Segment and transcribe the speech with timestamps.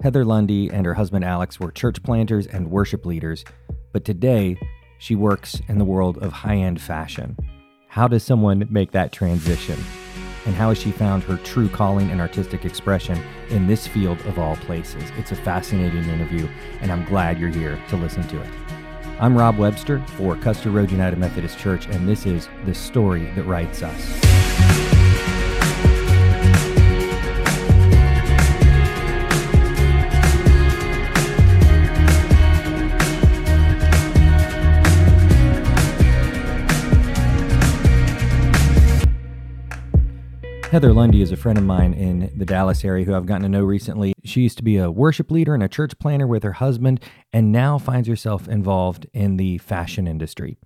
[0.00, 3.44] Heather Lundy and her husband Alex were church planters and worship leaders,
[3.92, 4.56] but today
[4.98, 7.36] she works in the world of high end fashion.
[7.88, 9.78] How does someone make that transition?
[10.46, 14.38] And how has she found her true calling and artistic expression in this field of
[14.38, 15.02] all places?
[15.18, 16.48] It's a fascinating interview,
[16.80, 18.50] and I'm glad you're here to listen to it.
[19.18, 23.46] I'm Rob Webster for Custer Road United Methodist Church, and this is The Story That
[23.46, 24.87] Writes Us.
[40.70, 43.48] Heather Lundy is a friend of mine in the Dallas area who I've gotten to
[43.48, 44.12] know recently.
[44.22, 47.00] She used to be a worship leader and a church planter with her husband,
[47.32, 50.58] and now finds herself involved in the fashion industry,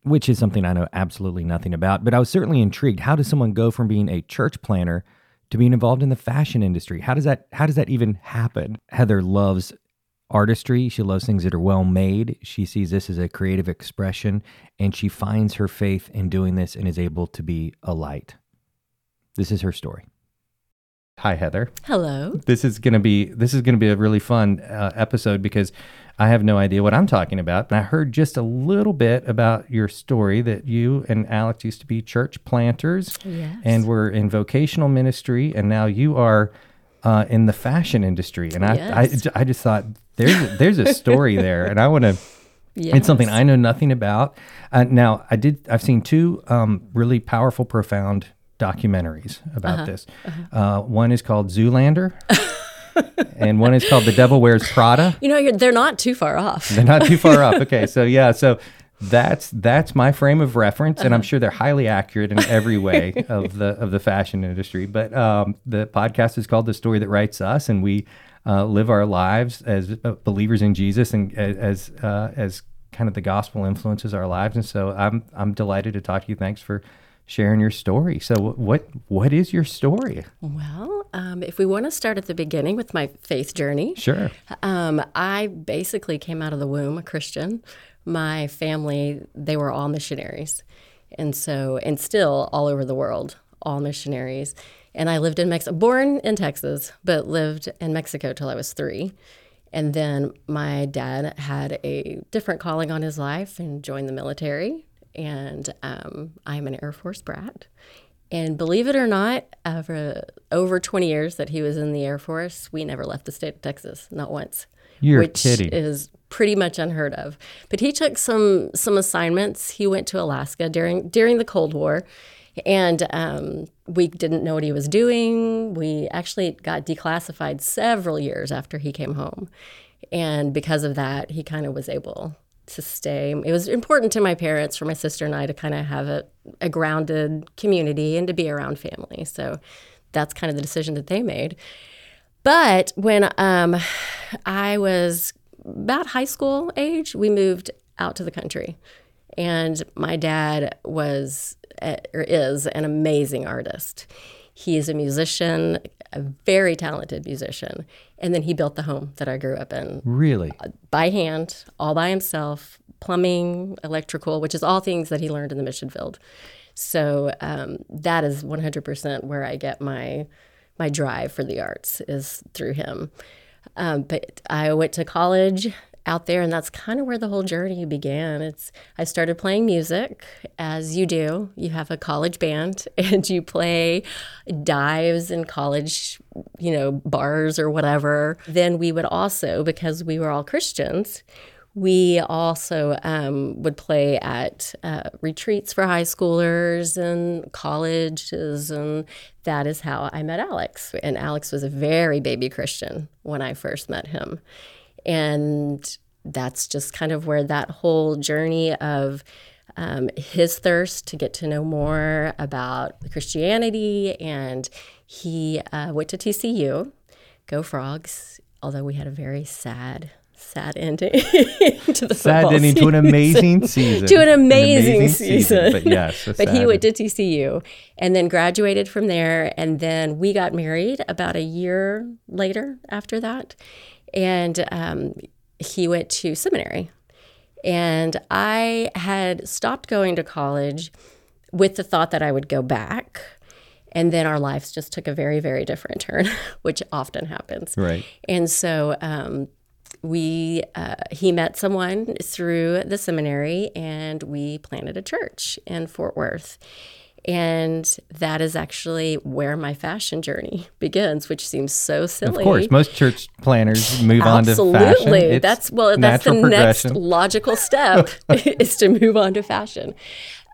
[0.00, 2.04] which is something I know absolutely nothing about.
[2.04, 3.00] But I was certainly intrigued.
[3.00, 5.04] How does someone go from being a church planter
[5.50, 7.02] to being involved in the fashion industry?
[7.02, 8.78] How does that how does that even happen?
[8.88, 9.74] Heather loves
[10.30, 10.88] artistry.
[10.88, 12.38] She loves things that are well made.
[12.42, 14.42] She sees this as a creative expression,
[14.78, 18.36] and she finds her faith in doing this and is able to be a light.
[19.38, 20.04] This is her story.
[21.20, 21.70] Hi, Heather.
[21.84, 22.32] Hello.
[22.46, 25.70] This is gonna be this is gonna be a really fun uh, episode because
[26.18, 29.28] I have no idea what I'm talking about, and I heard just a little bit
[29.28, 33.56] about your story that you and Alex used to be church planters, Yes.
[33.64, 36.50] and were in vocational ministry, and now you are
[37.04, 38.50] uh, in the fashion industry.
[38.52, 39.26] And I, Yes.
[39.28, 39.84] I, I just thought
[40.16, 42.16] there's there's a story there, and I want to.
[42.74, 44.36] It's something I know nothing about.
[44.72, 45.68] Uh, now, I did.
[45.68, 48.26] I've seen two um, really powerful, profound
[48.58, 50.06] documentaries about this.
[50.52, 52.12] uh one is called Zoolander,
[53.36, 55.16] and one is called The Devil Wears Prada.
[55.20, 56.68] You know, you're, they're not too far off.
[56.68, 57.54] They're not too far off.
[57.54, 58.58] Okay, so yeah, so
[59.00, 63.12] that's that's my frame of reference, and I'm sure they're highly accurate in every way
[63.28, 64.86] of the of the fashion industry.
[64.86, 68.06] But um, the podcast is called "The Story That Writes Us," and we
[68.44, 73.14] uh, live our lives as uh, believers in Jesus, and as uh, as kind of
[73.14, 74.56] the gospel influences our lives.
[74.56, 76.36] And so I'm I'm delighted to talk to you.
[76.36, 76.82] Thanks for
[77.28, 78.18] sharing your story.
[78.18, 80.24] So what what is your story?
[80.40, 84.30] Well, um, if we want to start at the beginning with my faith journey, Sure.
[84.62, 87.62] um, I basically came out of the womb a Christian.
[88.04, 90.64] My family, they were all missionaries.
[91.18, 94.54] And so, and still all over the world, all missionaries.
[94.94, 98.72] And I lived in Mexico, born in Texas, but lived in Mexico till I was
[98.72, 99.12] three.
[99.70, 104.86] And then my dad had a different calling on his life and joined the military.
[105.18, 107.66] And um, I'm an Air Force brat.
[108.30, 112.18] And believe it or not, over, over 20 years that he was in the Air
[112.18, 114.66] Force, we never left the state of Texas, not once.
[115.00, 115.70] You're which kidding.
[115.72, 117.38] is pretty much unheard of.
[117.68, 119.70] But he took some some assignments.
[119.70, 122.04] He went to Alaska during during the Cold War,
[122.66, 125.74] and um, we didn't know what he was doing.
[125.74, 129.48] We actually got declassified several years after he came home,
[130.10, 132.36] and because of that, he kind of was able
[132.68, 133.30] to stay.
[133.30, 136.06] It was important to my parents, for my sister and I, to kind of have
[136.06, 136.24] a,
[136.60, 139.24] a grounded community and to be around family.
[139.24, 139.58] So
[140.12, 141.56] that's kind of the decision that they made.
[142.42, 143.76] But when um,
[144.46, 145.32] I was
[145.64, 148.78] about high school age, we moved out to the country.
[149.36, 154.06] And my dad was, eh, or is, an amazing artist.
[154.54, 155.78] He is a musician,
[156.12, 157.84] a very talented musician.
[158.18, 160.50] And then he built the home that I grew up in Really?
[160.90, 165.58] by hand, all by himself, plumbing, electrical, which is all things that he learned in
[165.58, 166.18] the mission field.
[166.74, 170.26] So um, that is 100% where I get my
[170.78, 173.10] my drive for the arts is through him.
[173.76, 175.74] Um, but I went to college
[176.08, 178.40] out there, and that's kind of where the whole journey began.
[178.42, 180.24] It's I started playing music,
[180.58, 181.50] as you do.
[181.54, 184.02] You have a college band, and you play
[184.64, 186.18] dives in college,
[186.58, 188.38] you know, bars or whatever.
[188.48, 191.22] Then we would also, because we were all Christians,
[191.74, 199.04] we also um, would play at uh, retreats for high schoolers and colleges, and
[199.44, 200.94] that is how I met Alex.
[201.02, 204.40] And Alex was a very baby Christian when I first met him.
[205.08, 209.24] And that's just kind of where that whole journey of
[209.76, 214.68] um, his thirst to get to know more about Christianity, and
[215.06, 216.92] he uh, went to TCU,
[217.46, 222.86] Go Frogs, although we had a very sad sad ending to the Sad ending to
[222.86, 224.06] an amazing season.
[224.06, 225.72] to an amazing, season.
[225.72, 227.64] But yes, but he went to TCU
[227.98, 229.52] and then graduated from there.
[229.56, 233.56] And then we got married about a year later after that.
[234.14, 235.14] And um,
[235.58, 236.90] he went to seminary.
[237.64, 240.92] And I had stopped going to college
[241.52, 243.20] with the thought that I would go back.
[243.92, 246.28] And then our lives just took a very, very different turn,
[246.62, 247.74] which often happens.
[247.76, 248.04] Right.
[248.28, 249.48] And so um,
[250.02, 256.16] we uh, he met someone through the seminary, and we planted a church in Fort
[256.16, 256.58] Worth.
[257.24, 262.38] And that is actually where my fashion journey begins, which seems so silly.
[262.38, 264.76] Of course, most church planters move on to fashion.
[264.76, 269.94] Absolutely, that's well, that's the next logical step is to move on to fashion.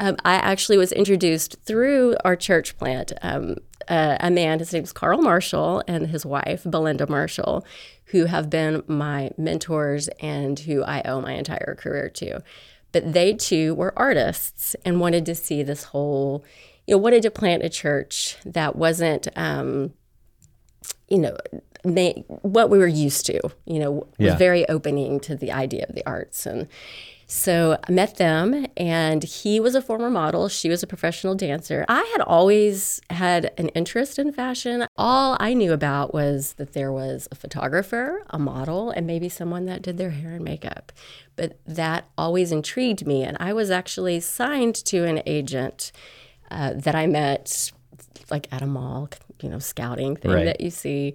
[0.00, 3.12] Um, I actually was introduced through our church plant.
[3.22, 3.56] Um,
[3.88, 7.64] uh, a man, his name's Carl Marshall, and his wife Belinda Marshall,
[8.06, 12.42] who have been my mentors and who I owe my entire career to.
[12.94, 16.44] But they too were artists and wanted to see this whole,
[16.86, 19.92] you know, wanted to plant a church that wasn't, um,
[21.08, 21.36] you know,
[21.82, 25.96] they, what we were used to, you know, was very opening to the idea of
[25.96, 26.46] the arts.
[26.46, 26.68] And
[27.34, 30.48] so I met them, and he was a former model.
[30.48, 31.84] She was a professional dancer.
[31.88, 34.86] I had always had an interest in fashion.
[34.96, 39.66] All I knew about was that there was a photographer, a model, and maybe someone
[39.66, 40.92] that did their hair and makeup.
[41.34, 43.24] But that always intrigued me.
[43.24, 45.90] And I was actually signed to an agent
[46.52, 47.72] uh, that I met
[48.30, 49.08] like at a mall,
[49.42, 50.44] you know, scouting thing right.
[50.44, 51.14] that you see.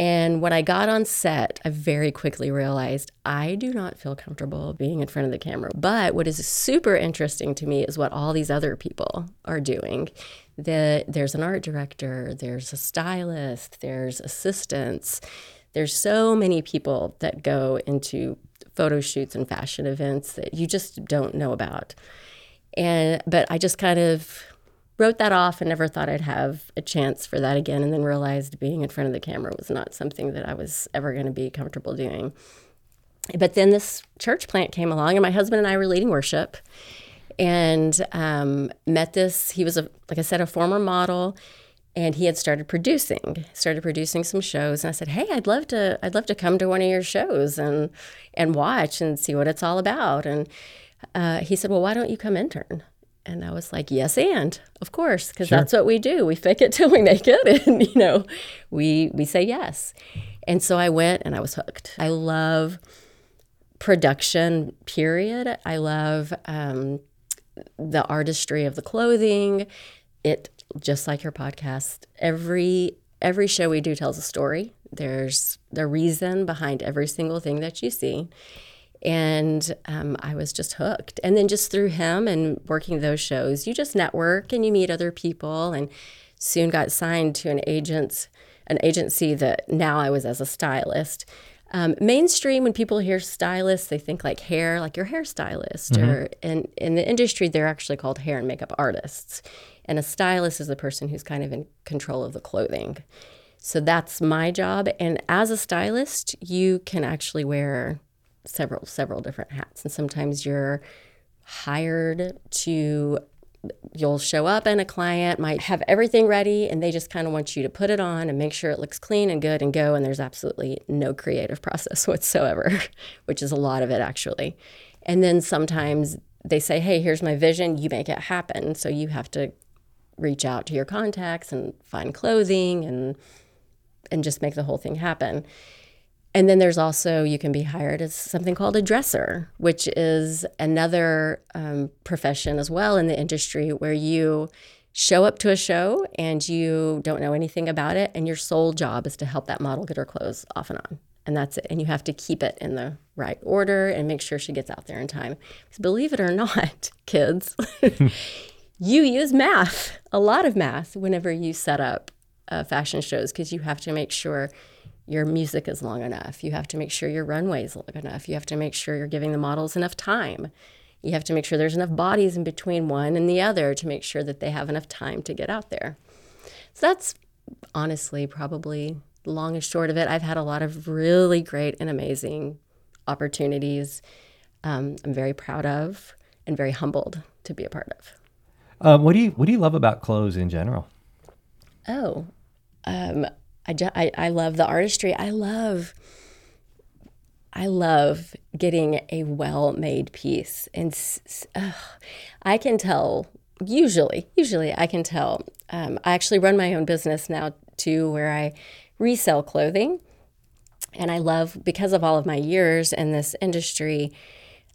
[0.00, 4.72] And when I got on set, I very quickly realized I do not feel comfortable
[4.72, 5.68] being in front of the camera.
[5.74, 10.08] But what is super interesting to me is what all these other people are doing.
[10.56, 15.20] The, there's an art director, there's a stylist, there's assistants.
[15.74, 18.38] There's so many people that go into
[18.74, 21.94] photo shoots and fashion events that you just don't know about.
[22.74, 24.44] And but I just kind of
[25.00, 28.04] wrote that off and never thought I'd have a chance for that again, and then
[28.04, 31.26] realized being in front of the camera was not something that I was ever going
[31.26, 32.32] to be comfortable doing.
[33.36, 36.58] But then this church plant came along, and my husband and I were leading worship
[37.38, 39.52] and um, met this.
[39.52, 41.36] He was, a, like I said, a former model
[41.96, 45.66] and he had started producing started producing some shows and i said hey i'd love
[45.66, 47.90] to i'd love to come to one of your shows and
[48.34, 50.48] and watch and see what it's all about and
[51.14, 52.84] uh, he said well why don't you come intern
[53.26, 55.58] and I was like, yes, and of course, because sure.
[55.58, 56.24] that's what we do.
[56.24, 58.24] We fake it till we make it, and you know,
[58.70, 59.94] we we say yes.
[60.46, 61.96] And so I went, and I was hooked.
[61.98, 62.78] I love
[63.78, 64.74] production.
[64.86, 65.58] Period.
[65.64, 67.00] I love um,
[67.78, 69.66] the artistry of the clothing.
[70.24, 72.04] It just like your podcast.
[72.18, 74.74] Every every show we do tells a story.
[74.92, 78.28] There's the reason behind every single thing that you see
[79.02, 81.20] and um, I was just hooked.
[81.24, 84.90] And then just through him and working those shows, you just network and you meet
[84.90, 85.88] other people, and
[86.38, 88.28] soon got signed to an agent's
[88.66, 91.24] an agency that now I was as a stylist.
[91.72, 96.08] Um, mainstream, when people hear stylist, they think like hair, like your hairstylist, mm-hmm.
[96.08, 99.42] or in in the industry, they're actually called hair and makeup artists.
[99.84, 102.98] And a stylist is the person who's kind of in control of the clothing.
[103.58, 104.88] So that's my job.
[104.98, 108.00] And as a stylist, you can actually wear
[108.50, 109.82] several several different hats.
[109.84, 110.82] And sometimes you're
[111.42, 113.18] hired to
[113.94, 117.32] you'll show up and a client might have everything ready and they just kind of
[117.32, 119.74] want you to put it on and make sure it looks clean and good and
[119.74, 122.80] go and there's absolutely no creative process whatsoever
[123.26, 124.56] which is a lot of it actually.
[125.02, 128.74] And then sometimes they say hey here's my vision you make it happen.
[128.74, 129.52] So you have to
[130.16, 133.16] reach out to your contacts and find clothing and
[134.10, 135.44] and just make the whole thing happen
[136.34, 140.46] and then there's also, you can be hired as something called a dresser, which is
[140.60, 144.48] another um, profession as well in the industry where you
[144.92, 148.12] show up to a show and you don't know anything about it.
[148.14, 150.98] And your sole job is to help that model get her clothes off and on.
[151.26, 151.66] And that's it.
[151.68, 154.70] And you have to keep it in the right order and make sure she gets
[154.70, 155.36] out there in time.
[155.64, 157.56] Because believe it or not, kids,
[158.78, 162.12] you use math, a lot of math, whenever you set up
[162.48, 164.50] uh, fashion shows, because you have to make sure
[165.10, 166.44] your music is long enough.
[166.44, 168.28] You have to make sure your runway is long enough.
[168.28, 170.52] You have to make sure you're giving the models enough time.
[171.02, 173.88] You have to make sure there's enough bodies in between one and the other to
[173.88, 175.98] make sure that they have enough time to get out there.
[176.74, 177.16] So that's
[177.74, 180.06] honestly probably long and short of it.
[180.06, 182.60] I've had a lot of really great and amazing
[183.08, 184.02] opportunities.
[184.62, 186.14] Um, I'm very proud of
[186.46, 188.12] and very humbled to be a part of.
[188.80, 190.86] Um, what do you What do you love about clothes in general?
[191.88, 192.26] Oh,
[192.84, 193.26] um,
[193.66, 195.14] I, I, I love the artistry.
[195.14, 195.94] I love
[197.52, 200.96] I love getting a well-made piece, and
[202.42, 203.26] I can tell.
[203.62, 205.44] Usually, usually I can tell.
[205.68, 208.52] Um, I actually run my own business now too, where I
[208.98, 210.00] resell clothing,
[210.94, 214.12] and I love because of all of my years in this industry.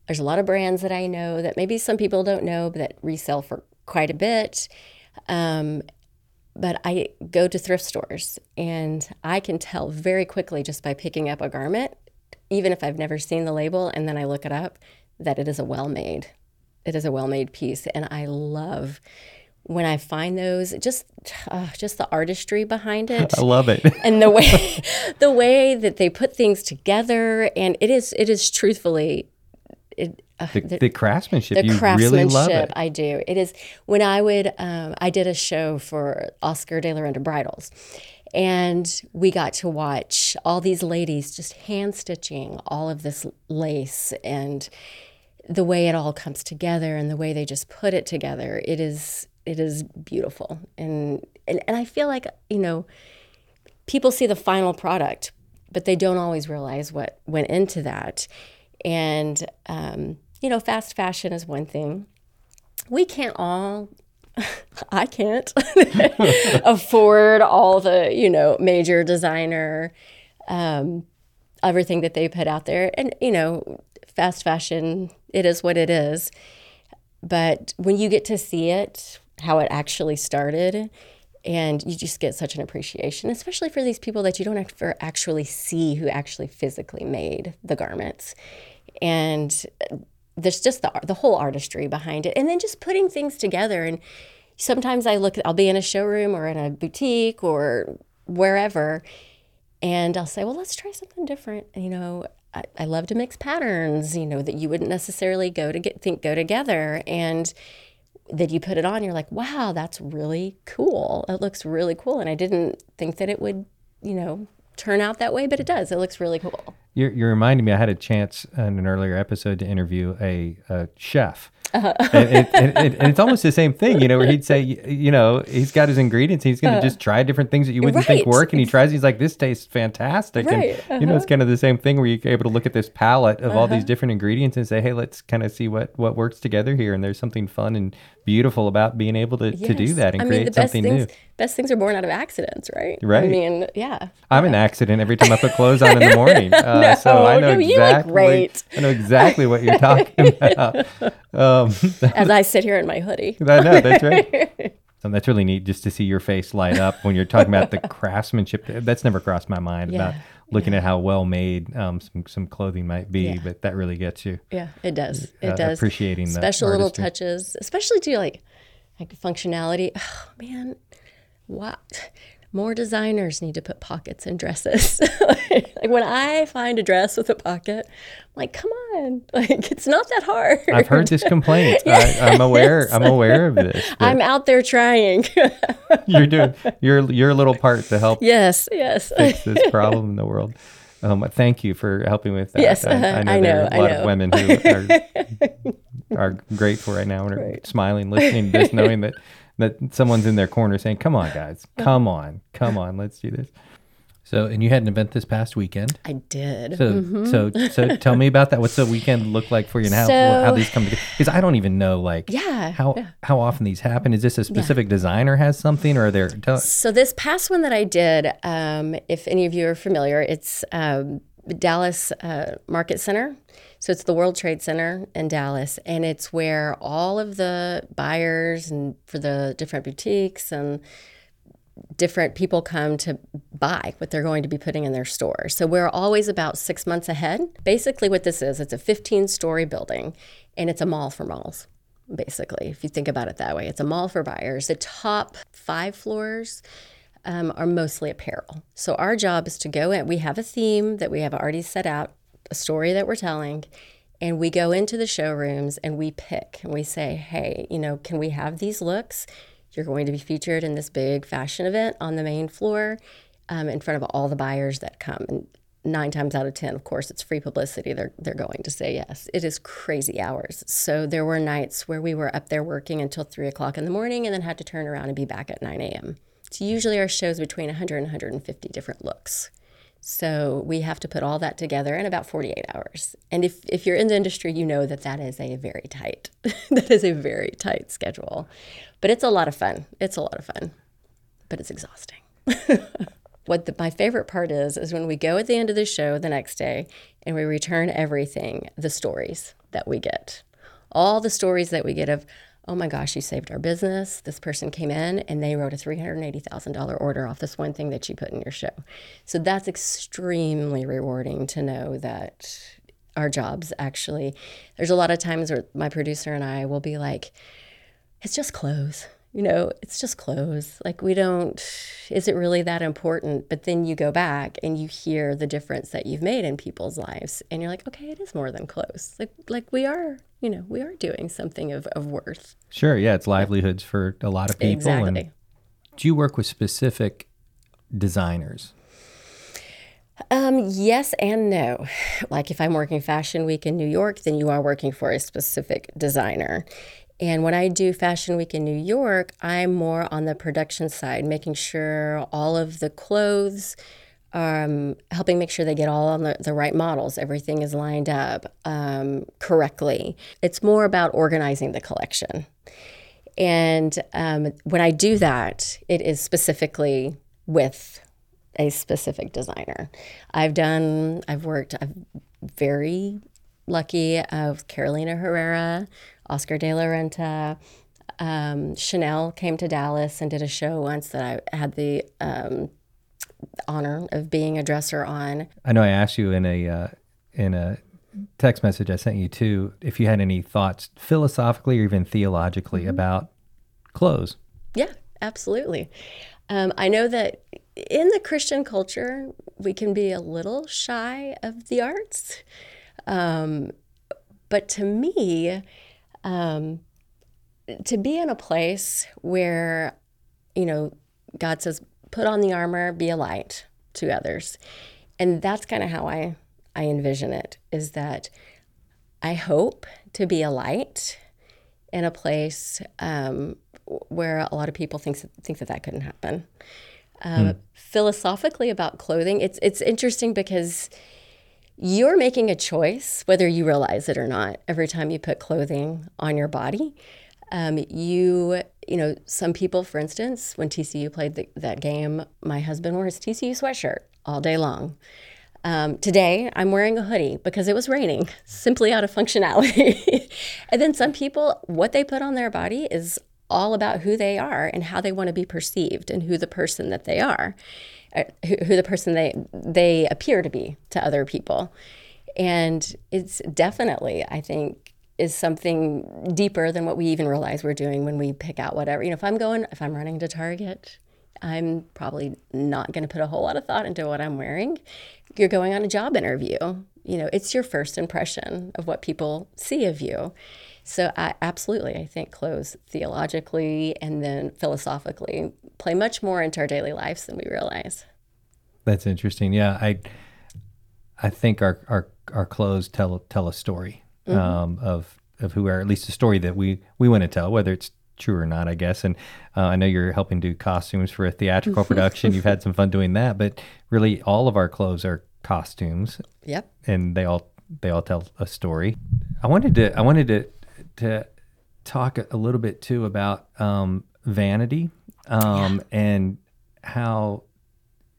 [0.07, 2.79] There's a lot of brands that I know that maybe some people don't know, but
[2.79, 4.67] that resell for quite a bit.
[5.27, 5.81] Um,
[6.55, 11.29] but I go to thrift stores and I can tell very quickly just by picking
[11.29, 11.93] up a garment,
[12.49, 14.79] even if I've never seen the label and then I look it up,
[15.19, 16.27] that it is a well made.
[16.85, 17.87] It is a well made piece.
[17.87, 19.01] And I love
[19.63, 21.05] when I find those, just
[21.49, 23.33] uh, just the artistry behind it.
[23.37, 23.83] I love it.
[24.03, 24.81] and the way
[25.19, 29.29] the way that they put things together and it is it is truthfully
[29.97, 32.71] it, uh, the, the, the, craftsmanship, the you craftsmanship, really love it.
[32.75, 33.21] I do.
[33.27, 33.53] It is
[33.85, 34.53] when I would.
[34.57, 37.71] Um, I did a show for Oscar de la Renta Bridals,
[38.33, 44.13] and we got to watch all these ladies just hand stitching all of this lace
[44.23, 44.67] and
[45.47, 48.61] the way it all comes together and the way they just put it together.
[48.65, 52.85] It is it is beautiful, and and, and I feel like you know
[53.85, 55.31] people see the final product,
[55.71, 58.27] but they don't always realize what went into that.
[58.83, 62.05] And um, you know, fast fashion is one thing.
[62.89, 63.89] We can't all
[64.91, 65.51] I can't
[66.65, 69.93] afford all the, you know, major designer
[70.47, 71.05] um,
[71.63, 72.91] everything that they put out there.
[72.97, 73.81] And, you know,
[74.15, 76.31] fast fashion, it is what it is.
[77.23, 80.89] But when you get to see it, how it actually started,
[81.43, 84.95] and you just get such an appreciation, especially for these people that you don't ever
[84.99, 88.35] actually see who actually physically made the garments.
[89.01, 89.65] And
[90.37, 93.85] there's just the the whole artistry behind it, and then just putting things together.
[93.85, 93.99] And
[94.57, 99.03] sometimes I look, I'll be in a showroom or in a boutique or wherever,
[99.81, 101.67] and I'll say, well, let's try something different.
[101.75, 104.15] You know, I, I love to mix patterns.
[104.17, 107.53] You know that you wouldn't necessarily go to get think go together, and
[108.33, 111.25] that you put it on, you're like, wow, that's really cool.
[111.29, 113.65] It looks really cool, and I didn't think that it would,
[114.01, 115.91] you know, turn out that way, but it does.
[115.91, 116.75] It looks really cool.
[116.93, 120.57] You're, you're reminding me, I had a chance in an earlier episode to interview a,
[120.69, 121.51] a chef.
[121.73, 121.93] Uh-huh.
[122.13, 125.11] and, and, and, and, it's almost the same thing, you know, where he'd say, you
[125.11, 126.45] know, he's got his ingredients.
[126.45, 128.19] He's going to uh, just try different things that you wouldn't right.
[128.19, 128.53] think work.
[128.53, 130.45] And he tries, he's like, this tastes fantastic.
[130.45, 130.69] Right.
[130.69, 130.93] And, uh-huh.
[131.01, 131.29] you know, it's uh-huh.
[131.29, 133.59] kind of the same thing where you're able to look at this palette of uh-huh.
[133.59, 133.87] all these uh-huh.
[133.87, 136.93] different ingredients and say, hey, let's kind of see what, what works together here.
[136.93, 139.67] And there's something fun and beautiful about being able to, yes.
[139.67, 141.15] to do that and I create something things, new.
[141.37, 142.97] Best things are born out of accidents, right?
[143.01, 143.25] Right.
[143.25, 144.07] I mean, yeah.
[144.31, 144.49] I'm yeah.
[144.49, 146.53] an accident every time I put clothes on in the morning.
[146.53, 148.49] Uh, no, so I know no, exactly.
[148.77, 150.87] I know exactly what you're talking about.
[151.33, 151.73] Um,
[152.15, 153.37] As I sit here in my hoodie.
[153.41, 154.77] I know that's right.
[155.01, 157.69] So that's really neat just to see your face light up when you're talking about
[157.69, 158.65] the craftsmanship.
[158.67, 160.09] That's never crossed my mind yeah.
[160.09, 160.77] about looking yeah.
[160.77, 163.37] at how well made um, some some clothing might be, yeah.
[163.43, 164.39] but that really gets you.
[164.51, 165.31] Yeah, it does.
[165.41, 165.79] It uh, does.
[165.79, 168.43] Appreciating special little touches, especially to like
[168.99, 169.91] like functionality.
[169.95, 170.75] Oh man,
[171.47, 172.11] what?
[172.51, 175.01] More designers need to put pockets in dresses.
[175.51, 179.85] like when I find a dress with a pocket, I'm like, come on, like it's
[179.85, 180.59] not that hard.
[180.73, 181.81] I've heard this complaint.
[181.85, 182.21] yes.
[182.21, 182.87] I, am aware.
[182.93, 183.85] I'm aware of this.
[183.99, 185.25] I'm out there trying.
[186.07, 188.19] you're doing your your little part to help.
[188.21, 189.11] Yes, yes.
[189.17, 190.53] Fix this problem in the world.
[191.03, 192.61] Um, thank you for helping with that.
[192.61, 196.37] Yes, I, I, know, I know there are a lot of women who are, are
[196.55, 197.67] grateful right now and are right.
[197.67, 199.13] smiling, listening to this, knowing that
[199.57, 203.31] that someone's in their corner saying, "Come on, guys, come on, come on, let's do
[203.31, 203.47] this."
[204.25, 205.99] So, and you had an event this past weekend.
[206.03, 206.79] I did.
[206.79, 207.25] So, mm-hmm.
[207.27, 208.59] so, so, tell me about that.
[208.59, 211.01] What's the weekend look like for you, and how so, how these come together?
[211.15, 213.09] Because I don't even know, like, yeah, how yeah.
[213.21, 214.15] how often these happen.
[214.15, 214.89] Is this a specific yeah.
[214.89, 216.29] designer has something, or are there?
[216.29, 220.21] Tell- so this past one that I did, um, if any of you are familiar,
[220.21, 221.21] it's um,
[221.59, 223.35] Dallas uh, Market Center.
[223.85, 228.71] So it's the World Trade Center in Dallas, and it's where all of the buyers
[228.71, 230.79] and for the different boutiques and
[231.95, 233.19] different people come to
[233.53, 235.49] buy what they're going to be putting in their store.
[235.49, 237.41] So we're always about six months ahead.
[237.63, 240.15] Basically, what this is, it's a 15 story building
[240.57, 241.67] and it's a mall for malls.
[242.09, 244.65] Basically, if you think about it that way, it's a mall for buyers.
[244.65, 246.63] The top five floors
[247.23, 248.63] um, are mostly apparel.
[248.73, 250.07] So our job is to go in.
[250.07, 252.13] We have a theme that we have already set out,
[252.49, 253.65] a story that we're telling,
[254.21, 257.97] and we go into the showrooms and we pick and we say, hey, you know,
[257.97, 259.27] can we have these looks?
[259.71, 262.97] You're going to be featured in this big fashion event on the main floor
[263.49, 265.25] um, in front of all the buyers that come.
[265.27, 265.47] And
[265.83, 267.93] nine times out of 10, of course, it's free publicity.
[267.93, 269.29] They're, they're going to say yes.
[269.33, 270.63] It is crazy hours.
[270.65, 273.91] So there were nights where we were up there working until three o'clock in the
[273.91, 276.17] morning and then had to turn around and be back at 9 a.m.
[276.51, 279.51] So usually our shows between 100 and 150 different looks.
[280.07, 283.15] So we have to put all that together in about 48 hours.
[283.31, 286.29] And if, if you're in the industry, you know that that is a very tight,
[286.69, 288.47] that is a very tight schedule.
[289.01, 289.87] But it's a lot of fun.
[289.99, 290.73] It's a lot of fun,
[291.49, 292.19] but it's exhausting.
[293.47, 295.85] what the, my favorite part is, is when we go at the end of the
[295.85, 296.85] show the next day
[297.23, 300.43] and we return everything, the stories that we get,
[300.91, 302.27] all the stories that we get of,
[302.67, 304.21] oh my gosh, you saved our business.
[304.21, 308.09] This person came in and they wrote a $380,000 order off this one thing that
[308.09, 308.71] you put in your show.
[309.25, 312.77] So that's extremely rewarding to know that
[313.15, 314.33] our jobs actually,
[314.77, 317.31] there's a lot of times where my producer and I will be like,
[318.21, 320.81] it's just clothes you know, it's just clothes.
[320.85, 321.61] Like, we don't,
[322.09, 323.49] is it really that important?
[323.49, 326.97] But then you go back and you hear the difference that you've made in people's
[326.97, 327.43] lives.
[327.51, 329.13] And you're like, okay, it is more than clothes.
[329.19, 332.55] Like, like we are, you know, we are doing something of, of worth.
[332.69, 332.95] Sure.
[332.95, 333.15] Yeah.
[333.15, 334.73] It's livelihoods for a lot of people.
[334.73, 335.21] Exactly.
[335.21, 335.31] And
[335.97, 337.27] do you work with specific
[337.97, 338.73] designers?
[340.29, 341.87] Um, yes and no.
[342.29, 345.19] Like if I'm working Fashion Week in New York, then you are working for a
[345.19, 346.63] specific designer.
[347.19, 351.25] And when I do Fashion Week in New York, I'm more on the production side,
[351.25, 353.75] making sure all of the clothes,
[354.35, 358.09] um, helping make sure they get all on the, the right models, everything is lined
[358.09, 360.17] up um, correctly.
[360.41, 362.45] It's more about organizing the collection.
[363.37, 367.15] And um, when I do that, it is specifically
[367.45, 368.01] with
[368.59, 369.89] a specific designer.
[370.33, 372.05] I've done, I've worked, I'm
[372.57, 373.21] very
[373.67, 375.87] lucky of Carolina Herrera
[376.29, 377.57] Oscar de la Renta.
[378.19, 382.69] Um, Chanel came to Dallas and did a show once that I had the um,
[383.67, 385.47] honor of being a dresser on.
[385.63, 386.87] I know I asked you in a uh,
[387.33, 387.77] in a
[388.37, 392.81] text message I sent you too if you had any thoughts philosophically or even theologically
[392.81, 392.89] mm-hmm.
[392.89, 393.31] about
[393.93, 394.37] clothes.
[394.75, 395.89] Yeah, absolutely.
[396.49, 397.43] Um, I know that
[397.75, 402.43] in the Christian culture, we can be a little shy of the arts.
[403.07, 403.71] Um,
[404.49, 405.63] but to me,
[406.23, 406.81] um,
[407.85, 409.97] to be in a place where,
[410.55, 410.95] you know,
[411.37, 411.81] God says,
[412.11, 414.57] put on the armor, be a light to others.
[415.19, 416.35] And that's kind of how I,
[416.75, 418.29] I envision it is that
[419.21, 421.17] I hope to be a light
[421.91, 426.45] in a place um, where a lot of people think, think that that couldn't happen.
[427.21, 427.57] Um, mm.
[427.73, 430.89] Philosophically about clothing, it's, it's interesting because
[431.77, 436.07] you're making a choice, whether you realize it or not, every time you put clothing
[436.19, 436.93] on your body.
[437.51, 442.59] Um, you, you know, some people, for instance, when TCU played the, that game, my
[442.59, 444.97] husband wore his TCU sweatshirt all day long.
[445.63, 450.31] Um, today, I'm wearing a hoodie because it was raining, simply out of functionality.
[450.69, 453.19] and then some people, what they put on their body is
[453.49, 456.47] all about who they are and how they want to be perceived and who the
[456.47, 457.55] person that they are.
[458.15, 461.73] Uh, who, who the person they they appear to be to other people
[462.37, 464.84] and it's definitely i think
[465.17, 469.03] is something deeper than what we even realize we're doing when we pick out whatever.
[469.03, 470.99] You know if i'm going if i'm running to target
[471.41, 474.79] i'm probably not going to put a whole lot of thought into what i'm wearing.
[475.37, 476.57] You're going on a job interview.
[477.03, 480.33] You know it's your first impression of what people see of you.
[480.83, 486.67] So I, absolutely i think clothes theologically and then philosophically play much more into our
[486.67, 488.05] daily lives than we realize.
[488.83, 489.53] That's interesting.
[489.53, 489.99] Yeah, I
[491.21, 494.39] I think our our our clothes tell tell a story mm-hmm.
[494.39, 497.27] um, of of who we are, at least a story that we we want to
[497.27, 499.03] tell, whether it's true or not, I guess.
[499.03, 499.15] And
[499.55, 502.33] uh, I know you're helping do costumes for a theatrical production.
[502.33, 506.21] You've had some fun doing that, but really, all of our clothes are costumes.
[506.45, 506.71] Yep.
[506.87, 507.49] And they all
[507.81, 508.95] they all tell a story.
[509.43, 510.47] I wanted to I wanted to
[510.97, 511.27] to
[511.83, 514.89] talk a little bit too about um, vanity
[515.27, 515.99] um, yeah.
[515.99, 516.37] and
[516.83, 517.43] how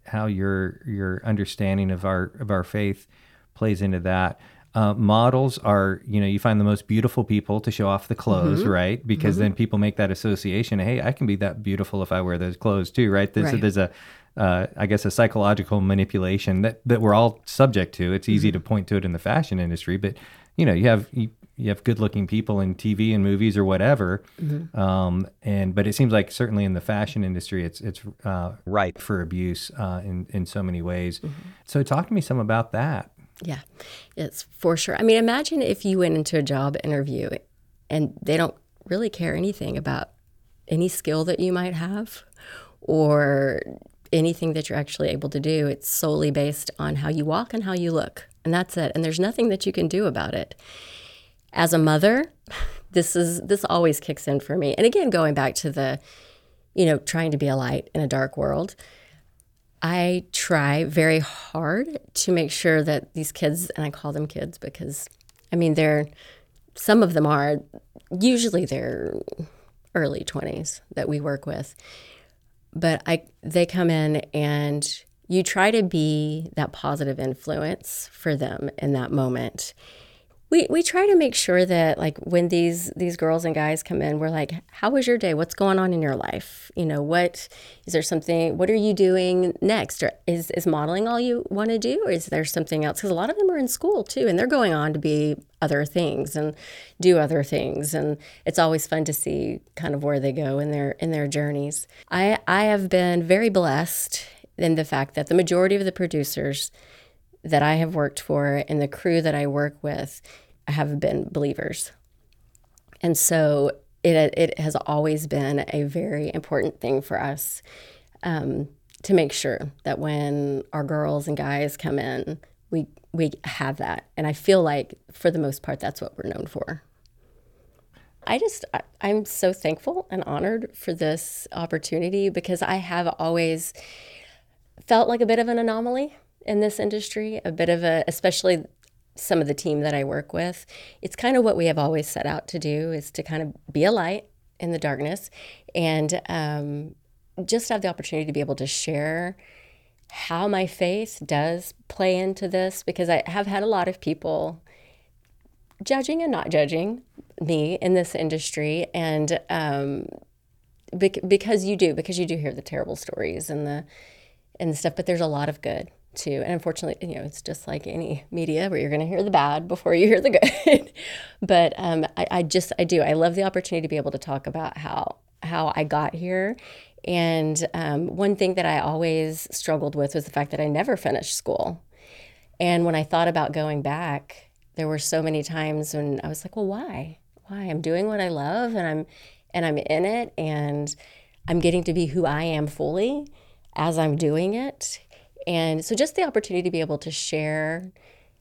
[0.05, 3.07] how your your understanding of our of our faith
[3.55, 4.40] plays into that.
[4.76, 8.14] Uh, models are, you know, you find the most beautiful people to show off the
[8.14, 8.68] clothes, mm-hmm.
[8.68, 9.06] right?
[9.06, 9.44] Because mm-hmm.
[9.44, 10.78] then people make that association.
[10.78, 13.32] Hey, I can be that beautiful if I wear those clothes too, right?
[13.32, 13.60] There's, right.
[13.60, 13.90] there's a,
[14.36, 18.12] uh, I guess, a psychological manipulation that that we're all subject to.
[18.12, 18.58] It's easy mm-hmm.
[18.58, 20.14] to point to it in the fashion industry, but
[20.56, 23.64] you know, you have you, you have good looking people in TV and movies or
[23.64, 24.22] whatever.
[24.40, 24.78] Mm-hmm.
[24.78, 28.98] Um, and but it seems like certainly in the fashion industry, it's it's uh, ripe
[28.98, 31.20] for abuse uh, in in so many ways.
[31.20, 31.50] Mm-hmm.
[31.64, 33.10] So talk to me some about that.
[33.42, 33.61] Yeah,
[34.16, 34.96] it's for sure.
[34.96, 37.31] I mean, imagine if you went into a job interview
[37.90, 40.11] and they don't really care anything about
[40.68, 42.25] any skill that you might have
[42.81, 43.61] or
[44.12, 45.66] anything that you're actually able to do.
[45.66, 48.27] It's solely based on how you walk and how you look.
[48.44, 48.92] And that's it.
[48.94, 50.55] And there's nothing that you can do about it
[51.57, 52.33] as a mother,
[52.92, 54.75] this is this always kicks in for me.
[54.77, 55.99] And again, going back to the,
[56.75, 58.77] you know, trying to be a light in a dark world,
[59.82, 64.58] I try very hard to make sure that these kids, and I call them kids
[64.58, 65.08] because,
[65.52, 66.06] I mean, they're
[66.74, 67.56] some of them are
[68.20, 69.14] usually they're
[69.94, 71.74] early 20s that we work with.
[72.74, 74.86] But I they come in and
[75.28, 79.74] you try to be that positive influence for them in that moment
[80.48, 84.00] we we try to make sure that like when these these girls and guys come
[84.00, 85.35] in we're like how was your day?
[85.35, 86.70] What's going on in your life?
[86.76, 87.48] You know what
[87.87, 90.02] is there something what are you doing next?
[90.02, 92.02] Or is is modeling all you want to do?
[92.04, 92.98] Or is there something else?
[92.98, 95.37] Because a lot of them are in school too and they're going on to be
[95.61, 96.54] other things and
[97.00, 97.94] do other things.
[97.94, 101.26] And it's always fun to see kind of where they go in their in their
[101.26, 101.88] journeys.
[102.11, 104.24] I i have been very blessed
[104.59, 106.70] in the fact that the majority of the producers
[107.50, 110.22] that I have worked for and the crew that I work with
[110.68, 111.92] have been believers.
[113.00, 113.70] And so
[114.02, 117.62] it, it has always been a very important thing for us
[118.22, 118.68] um,
[119.02, 122.38] to make sure that when our girls and guys come in,
[122.70, 124.06] we, we have that.
[124.16, 126.82] And I feel like for the most part, that's what we're known for.
[128.26, 133.72] I just, I, I'm so thankful and honored for this opportunity because I have always
[134.87, 138.64] felt like a bit of an anomaly in this industry, a bit of a, especially
[139.16, 140.66] some of the team that I work with.
[141.02, 143.72] It's kind of what we have always set out to do is to kind of
[143.72, 144.24] be a light
[144.59, 145.30] in the darkness
[145.74, 146.94] and um,
[147.44, 149.37] just have the opportunity to be able to share
[150.11, 154.62] how my faith does play into this because I have had a lot of people
[155.82, 157.02] judging and not judging
[157.40, 160.06] me in this industry and um,
[160.96, 163.85] because you do because you do hear the terrible stories and the
[164.59, 166.42] and the stuff but there's a lot of good too.
[166.44, 169.31] And unfortunately, you know, it's just like any media where you're going to hear the
[169.31, 170.92] bad before you hear the good.
[171.42, 173.02] but um, I, I, just, I do.
[173.02, 176.57] I love the opportunity to be able to talk about how how I got here.
[177.05, 180.96] And um, one thing that I always struggled with was the fact that I never
[180.96, 181.83] finished school.
[182.59, 186.44] And when I thought about going back, there were so many times when I was
[186.44, 187.18] like, well, why?
[187.46, 187.64] Why?
[187.64, 189.07] I'm doing what I love and I'm
[189.55, 190.94] and I'm in it and
[191.48, 193.26] I'm getting to be who I am fully
[193.74, 195.00] as I'm doing it
[195.46, 197.92] and so, just the opportunity to be able to share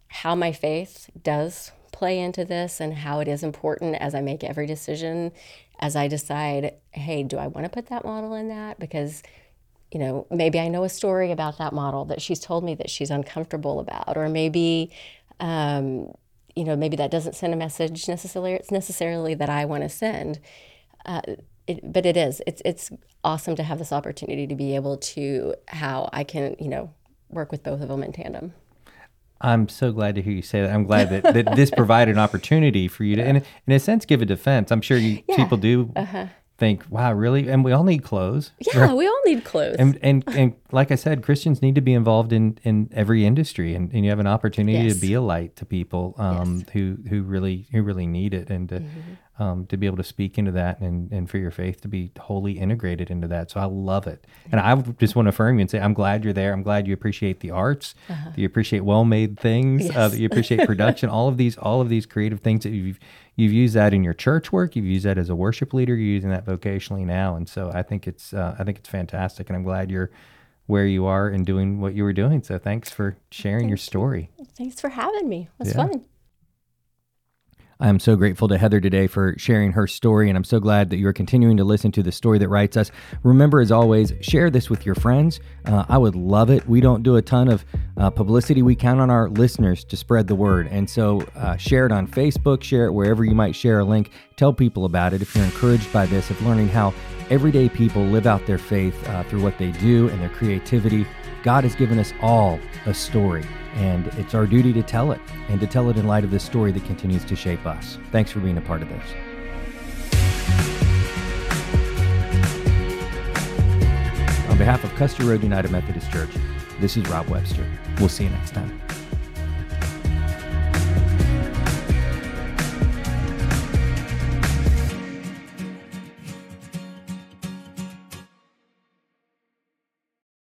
[0.07, 4.43] how my faith does play into this and how it is important as I make
[4.43, 5.31] every decision,
[5.79, 8.79] as I decide, hey, do I want to put that model in that?
[8.79, 9.23] Because,
[9.91, 12.89] you know, maybe I know a story about that model that she's told me that
[12.89, 14.91] she's uncomfortable about, or maybe,
[15.39, 16.11] um,
[16.55, 18.53] you know, maybe that doesn't send a message necessarily.
[18.53, 20.39] It's necessarily that I want to send.
[21.05, 21.21] Uh,
[21.67, 22.41] it, but it is.
[22.45, 22.91] It's it's
[23.23, 26.93] awesome to have this opportunity to be able to how I can you know
[27.30, 28.54] work with both of them in tandem.
[29.41, 30.71] I'm so glad to hear you say that.
[30.71, 33.36] I'm glad that, that this provided an opportunity for you to, in,
[33.67, 34.71] in a sense, give a defense.
[34.71, 35.36] I'm sure you yeah.
[35.36, 36.28] people do uh-huh.
[36.58, 38.51] think, "Wow, really?" And we all need clothes.
[38.60, 38.95] Yeah, right?
[38.95, 39.75] we all need clothes.
[39.78, 43.75] And, and and like I said, Christians need to be involved in in every industry,
[43.75, 44.95] and, and you have an opportunity yes.
[44.95, 46.69] to be a light to people um, yes.
[46.69, 50.03] who who really who really need it, and to, mm-hmm um, to be able to
[50.03, 53.51] speak into that and, and for your faith to be wholly integrated into that.
[53.51, 54.25] So I love it.
[54.51, 56.53] And I just want to affirm you and say, I'm glad you're there.
[56.53, 58.29] I'm glad you appreciate the arts, uh-huh.
[58.29, 59.95] that you appreciate well-made things, yes.
[59.95, 62.99] uh, that you appreciate production, all of these, all of these creative things that you've,
[63.35, 64.75] you've used that in your church work.
[64.75, 65.95] You've used that as a worship leader.
[65.95, 67.35] You're using that vocationally now.
[67.35, 69.49] And so I think it's, uh, I think it's fantastic.
[69.49, 70.11] And I'm glad you're,
[70.67, 72.41] where you are and doing what you were doing.
[72.41, 74.31] So thanks for sharing Thank your story.
[74.39, 74.47] You.
[74.57, 75.47] Thanks for having me.
[75.59, 75.75] It was yeah.
[75.75, 76.05] fun.
[77.79, 80.97] I'm so grateful to Heather today for sharing her story, and I'm so glad that
[80.97, 82.89] you're continuing to listen to the story that writes us.
[83.23, 85.41] Remember, as always, share this with your friends.
[85.65, 86.65] Uh, I would love it.
[86.69, 87.65] We don't do a ton of
[87.97, 90.67] uh, publicity, we count on our listeners to spread the word.
[90.67, 94.11] And so, uh, share it on Facebook, share it wherever you might share a link.
[94.38, 96.93] Tell people about it if you're encouraged by this, of learning how
[97.29, 101.05] everyday people live out their faith uh, through what they do and their creativity.
[101.43, 103.43] God has given us all a story.
[103.75, 106.43] And it's our duty to tell it and to tell it in light of this
[106.43, 107.97] story that continues to shape us.
[108.11, 109.03] Thanks for being a part of this.
[114.49, 116.29] On behalf of Custer Road United Methodist Church,
[116.79, 117.69] this is Rob Webster.
[117.99, 118.79] We'll see you next time.